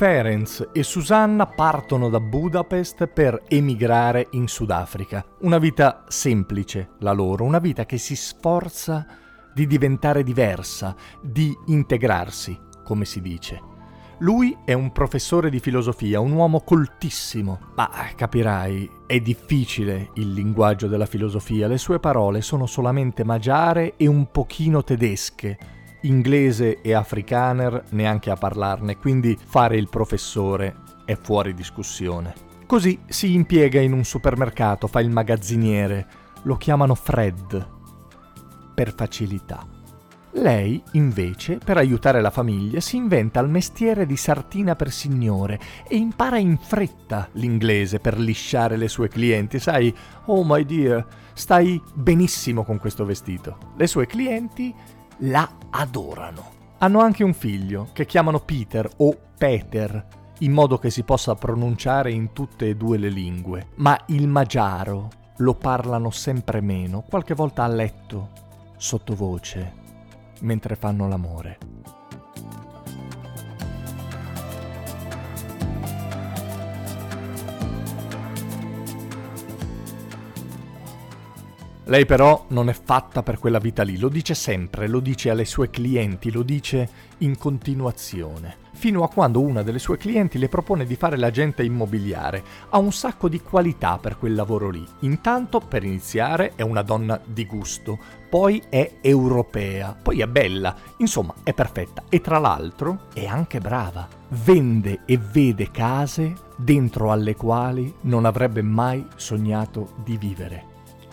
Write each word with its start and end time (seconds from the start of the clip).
Ferenc 0.00 0.70
e 0.72 0.82
Susanna 0.82 1.44
partono 1.44 2.08
da 2.08 2.20
Budapest 2.20 3.06
per 3.06 3.42
emigrare 3.48 4.28
in 4.30 4.48
Sudafrica. 4.48 5.22
Una 5.40 5.58
vita 5.58 6.04
semplice, 6.08 6.92
la 7.00 7.12
loro, 7.12 7.44
una 7.44 7.58
vita 7.58 7.84
che 7.84 7.98
si 7.98 8.16
sforza 8.16 9.06
di 9.52 9.66
diventare 9.66 10.22
diversa, 10.22 10.96
di 11.20 11.54
integrarsi, 11.66 12.58
come 12.82 13.04
si 13.04 13.20
dice. 13.20 13.60
Lui 14.20 14.56
è 14.64 14.72
un 14.72 14.90
professore 14.90 15.50
di 15.50 15.60
filosofia, 15.60 16.18
un 16.18 16.32
uomo 16.32 16.62
coltissimo, 16.62 17.58
ma 17.76 17.90
capirai, 18.16 18.90
è 19.06 19.20
difficile 19.20 20.12
il 20.14 20.32
linguaggio 20.32 20.86
della 20.86 21.04
filosofia, 21.04 21.68
le 21.68 21.76
sue 21.76 22.00
parole 22.00 22.40
sono 22.40 22.64
solamente 22.64 23.22
magiare 23.22 23.96
e 23.98 24.06
un 24.06 24.30
pochino 24.30 24.82
tedesche, 24.82 25.58
inglese 26.02 26.80
e 26.80 26.92
afrikaner 26.94 27.84
neanche 27.90 28.30
a 28.30 28.36
parlarne, 28.36 28.96
quindi 28.96 29.38
fare 29.42 29.76
il 29.76 29.88
professore 29.88 30.74
è 31.04 31.16
fuori 31.16 31.54
discussione. 31.54 32.48
Così 32.66 33.00
si 33.06 33.34
impiega 33.34 33.80
in 33.80 33.92
un 33.92 34.04
supermercato, 34.04 34.86
fa 34.86 35.00
il 35.00 35.10
magazziniere, 35.10 36.06
lo 36.42 36.56
chiamano 36.56 36.94
Fred, 36.94 37.68
per 38.74 38.94
facilità. 38.94 39.66
Lei, 40.34 40.80
invece, 40.92 41.58
per 41.58 41.76
aiutare 41.76 42.20
la 42.20 42.30
famiglia, 42.30 42.78
si 42.78 42.94
inventa 42.94 43.40
il 43.40 43.48
mestiere 43.48 44.06
di 44.06 44.16
sartina 44.16 44.76
per 44.76 44.92
signore 44.92 45.58
e 45.88 45.96
impara 45.96 46.38
in 46.38 46.56
fretta 46.56 47.28
l'inglese 47.32 47.98
per 47.98 48.16
lisciare 48.16 48.76
le 48.76 48.86
sue 48.86 49.08
clienti. 49.08 49.58
Sai, 49.58 49.92
oh 50.26 50.44
my 50.44 50.64
dear, 50.64 51.04
stai 51.32 51.82
benissimo 51.94 52.62
con 52.62 52.78
questo 52.78 53.04
vestito. 53.04 53.72
Le 53.76 53.88
sue 53.88 54.06
clienti 54.06 54.72
la 55.20 55.48
adorano. 55.70 56.58
Hanno 56.78 57.00
anche 57.00 57.24
un 57.24 57.34
figlio 57.34 57.88
che 57.92 58.06
chiamano 58.06 58.40
Peter 58.40 58.88
o 58.98 59.16
Peter, 59.36 60.06
in 60.38 60.52
modo 60.52 60.78
che 60.78 60.90
si 60.90 61.02
possa 61.02 61.34
pronunciare 61.34 62.10
in 62.10 62.32
tutte 62.32 62.68
e 62.68 62.76
due 62.76 62.96
le 62.96 63.10
lingue, 63.10 63.68
ma 63.76 63.98
il 64.06 64.26
magiaro 64.28 65.08
lo 65.38 65.54
parlano 65.54 66.10
sempre 66.10 66.60
meno, 66.60 67.02
qualche 67.02 67.34
volta 67.34 67.64
a 67.64 67.68
letto, 67.68 68.30
sottovoce, 68.76 69.72
mentre 70.40 70.76
fanno 70.76 71.06
l'amore. 71.08 71.58
Lei 81.90 82.06
però 82.06 82.44
non 82.50 82.68
è 82.68 82.72
fatta 82.72 83.24
per 83.24 83.40
quella 83.40 83.58
vita 83.58 83.82
lì, 83.82 83.98
lo 83.98 84.08
dice 84.08 84.32
sempre, 84.32 84.86
lo 84.86 85.00
dice 85.00 85.28
alle 85.28 85.44
sue 85.44 85.70
clienti, 85.70 86.30
lo 86.30 86.44
dice 86.44 86.88
in 87.18 87.36
continuazione, 87.36 88.58
fino 88.74 89.02
a 89.02 89.08
quando 89.08 89.40
una 89.40 89.64
delle 89.64 89.80
sue 89.80 89.96
clienti 89.96 90.38
le 90.38 90.48
propone 90.48 90.86
di 90.86 90.94
fare 90.94 91.16
l'agente 91.16 91.64
immobiliare. 91.64 92.44
Ha 92.68 92.78
un 92.78 92.92
sacco 92.92 93.28
di 93.28 93.40
qualità 93.40 93.98
per 93.98 94.18
quel 94.18 94.36
lavoro 94.36 94.70
lì. 94.70 94.86
Intanto, 95.00 95.58
per 95.58 95.82
iniziare, 95.82 96.52
è 96.54 96.62
una 96.62 96.82
donna 96.82 97.20
di 97.24 97.44
gusto, 97.44 97.98
poi 98.28 98.62
è 98.68 98.98
europea, 99.00 99.96
poi 100.00 100.20
è 100.20 100.28
bella, 100.28 100.76
insomma 100.98 101.34
è 101.42 101.52
perfetta 101.52 102.04
e 102.08 102.20
tra 102.20 102.38
l'altro 102.38 103.06
è 103.12 103.26
anche 103.26 103.58
brava. 103.58 104.06
Vende 104.28 105.00
e 105.06 105.18
vede 105.18 105.72
case 105.72 106.34
dentro 106.54 107.10
alle 107.10 107.34
quali 107.34 107.92
non 108.02 108.26
avrebbe 108.26 108.62
mai 108.62 109.04
sognato 109.16 109.94
di 110.04 110.16
vivere. 110.16 110.69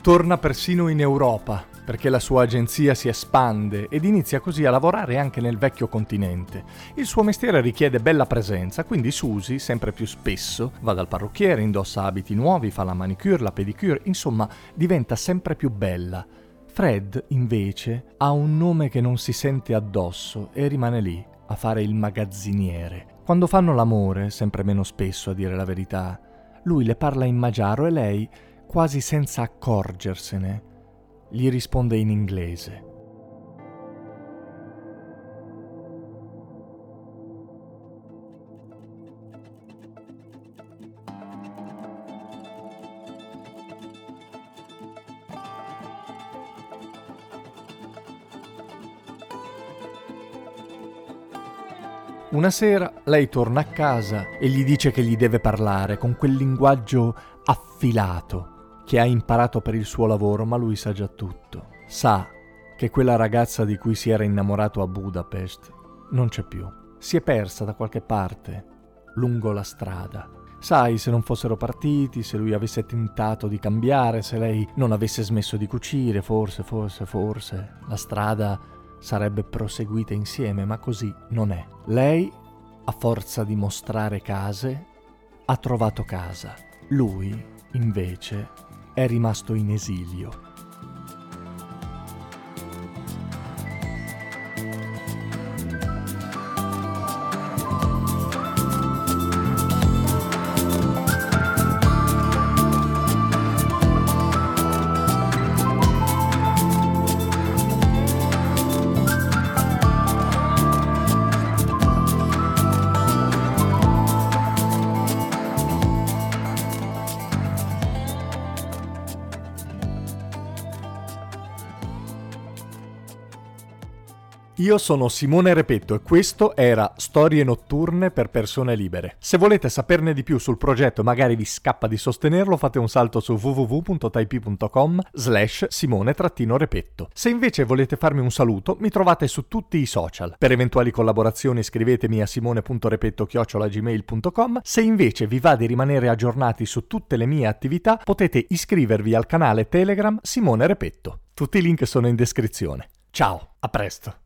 Torna 0.08 0.38
persino 0.38 0.88
in 0.88 1.02
Europa, 1.02 1.66
perché 1.84 2.08
la 2.08 2.22
sua 2.22 2.44
agenzia 2.44 2.94
si 2.94 3.10
espande 3.10 3.90
ed 3.90 4.06
inizia 4.06 4.40
così 4.40 4.64
a 4.64 4.72
lavorare 4.72 5.18
anche 5.18 5.42
nel 5.42 5.58
vecchio 5.58 5.90
continente. 5.90 6.64
Il 6.94 7.06
suo 7.06 7.24
mestiere 7.24 7.60
richiede 7.60 8.00
bella 8.00 8.26
presenza, 8.26 8.86
quindi 8.86 9.12
Susie, 9.12 9.60
sempre 9.60 9.92
più 9.92 10.06
spesso, 10.06 10.72
va 10.80 10.94
dal 10.94 11.10
parrucchiere, 11.10 11.62
indossa 11.62 12.04
abiti 12.04 12.36
nuovi, 12.36 12.72
fa 12.72 12.86
la 12.86 12.94
manicure, 12.94 13.40
la 13.40 13.52
pedicure, 13.52 14.00
insomma, 14.06 14.48
diventa 14.74 15.18
sempre 15.18 15.58
più 15.58 15.70
bella. 15.70 16.26
Fred, 16.68 17.26
invece, 17.32 18.14
ha 18.16 18.32
un 18.32 18.58
nome 18.58 18.88
che 18.88 19.02
non 19.02 19.18
si 19.18 19.34
sente 19.34 19.74
addosso 19.74 20.52
e 20.54 20.70
rimane 20.70 21.02
lì 21.02 21.22
a 21.48 21.56
fare 21.56 21.82
il 21.82 21.94
magazziniere. 21.94 23.18
Quando 23.26 23.46
fanno 23.46 23.76
l'amore, 23.76 24.30
sempre 24.30 24.64
meno 24.64 24.84
spesso 24.84 25.32
a 25.32 25.34
dire 25.34 25.54
la 25.54 25.66
verità, 25.66 26.18
lui 26.64 26.86
le 26.86 26.96
parla 26.96 27.26
in 27.26 27.36
magiaro 27.36 27.86
e 27.86 27.92
lei 27.92 28.30
quasi 28.68 29.00
senza 29.00 29.44
accorgersene, 29.44 30.64
gli 31.30 31.50
risponde 31.50 31.98
in 31.98 32.10
inglese. 32.10 32.84
Una 52.30 52.52
sera 52.52 52.94
lei 53.06 53.30
torna 53.30 53.62
a 53.62 53.64
casa 53.64 54.38
e 54.38 54.48
gli 54.50 54.64
dice 54.64 54.92
che 54.92 55.02
gli 55.02 55.16
deve 55.16 55.40
parlare 55.40 55.98
con 55.98 56.16
quel 56.16 56.34
linguaggio 56.34 57.16
affilato 57.46 58.57
che 58.88 59.02
ha 59.02 59.04
imparato 59.04 59.60
per 59.60 59.76
il 59.76 59.84
suo 59.84 60.06
lavoro, 60.06 60.46
ma 60.46 60.56
lui 60.56 60.78
sa 60.78 60.94
già 60.94 61.10
tutto. 61.10 61.72
Sa 61.88 62.26
che 62.78 62.90
quella 62.90 63.18
ragazza 63.18 63.66
di 63.66 63.76
cui 63.78 63.96
si 63.96 64.10
era 64.12 64.24
innamorato 64.24 64.82
a 64.82 64.88
Budapest 64.88 65.74
non 66.12 66.30
c'è 66.30 66.44
più. 66.44 66.66
Si 66.98 67.18
è 67.18 67.22
persa 67.22 67.66
da 67.66 67.74
qualche 67.74 68.00
parte, 68.00 68.66
lungo 69.16 69.52
la 69.52 69.64
strada. 69.64 70.30
Sai, 70.60 70.98
se 70.98 71.12
non 71.12 71.22
fossero 71.22 71.58
partiti, 71.58 72.24
se 72.24 72.38
lui 72.38 72.54
avesse 72.54 72.86
tentato 72.86 73.50
di 73.50 73.60
cambiare, 73.60 74.22
se 74.22 74.40
lei 74.40 74.66
non 74.76 74.94
avesse 74.94 75.22
smesso 75.22 75.58
di 75.58 75.68
cucire, 75.68 76.22
forse, 76.22 76.64
forse, 76.64 77.06
forse, 77.06 77.80
la 77.90 77.98
strada 77.98 78.58
sarebbe 79.00 79.44
proseguita 79.44 80.14
insieme, 80.14 80.64
ma 80.64 80.78
così 80.78 81.14
non 81.32 81.52
è. 81.52 81.66
Lei, 81.88 82.32
a 82.86 82.92
forza 82.94 83.44
di 83.44 83.56
mostrare 83.58 84.22
case, 84.22 84.86
ha 85.44 85.58
trovato 85.58 86.06
casa. 86.06 86.56
Lui, 86.88 87.56
invece, 87.74 88.48
è 88.98 89.06
rimasto 89.06 89.54
in 89.54 89.70
esilio. 89.70 90.47
Io 124.60 124.80
sono 124.80 125.08
Simone 125.08 125.54
Repetto 125.54 125.94
e 125.94 126.02
questo 126.02 126.56
era 126.56 126.92
Storie 126.98 127.44
notturne 127.44 128.10
per 128.10 128.32
persone 128.32 128.76
libere. 128.76 129.18
Se 129.20 129.38
volete 129.38 129.70
saperne 129.70 130.14
di 130.14 130.24
più 130.24 130.40
sul 130.40 130.58
progetto 130.58 131.02
e 131.02 131.04
magari 131.04 131.36
vi 131.36 131.46
scappa 131.46 131.86
di 131.86 131.96
sostenerlo, 131.96 132.58
fate 132.58 132.80
un 132.80 132.90
salto 132.90 133.20
su 133.20 133.34
www.taip.com 133.34 135.02
slash 135.14 135.68
simone-repetto. 135.68 137.10
Se 137.14 137.30
invece 137.30 137.66
volete 137.66 137.98
farmi 137.98 138.22
un 138.22 138.32
saluto, 138.32 138.78
mi 138.80 138.90
trovate 138.90 139.28
su 139.28 139.48
tutti 139.48 139.78
i 139.78 139.86
social. 139.86 140.34
Per 140.40 140.52
eventuali 140.52 140.90
collaborazioni 140.90 141.62
scrivetemi 141.62 142.24
a 142.24 142.26
simone.repetto-gmail.com. 142.26 144.62
Se 144.64 144.82
invece 144.82 145.28
vi 145.28 145.38
va 145.38 145.56
di 145.56 145.68
rimanere 145.68 146.10
aggiornati 146.10 146.66
su 146.66 146.88
tutte 146.88 147.16
le 147.16 147.28
mie 147.28 147.46
attività, 147.46 148.02
potete 148.04 148.44
iscrivervi 148.50 149.14
al 149.14 149.28
canale 149.28 149.70
Telegram 149.70 150.18
Simone 150.24 150.66
Repetto. 150.66 151.20
Tutti 151.36 151.60
i 151.60 151.62
link 151.62 151.86
sono 151.86 152.08
in 152.08 152.16
descrizione. 152.16 152.90
Ciao, 153.12 153.50
a 153.60 153.68
presto! 153.68 154.26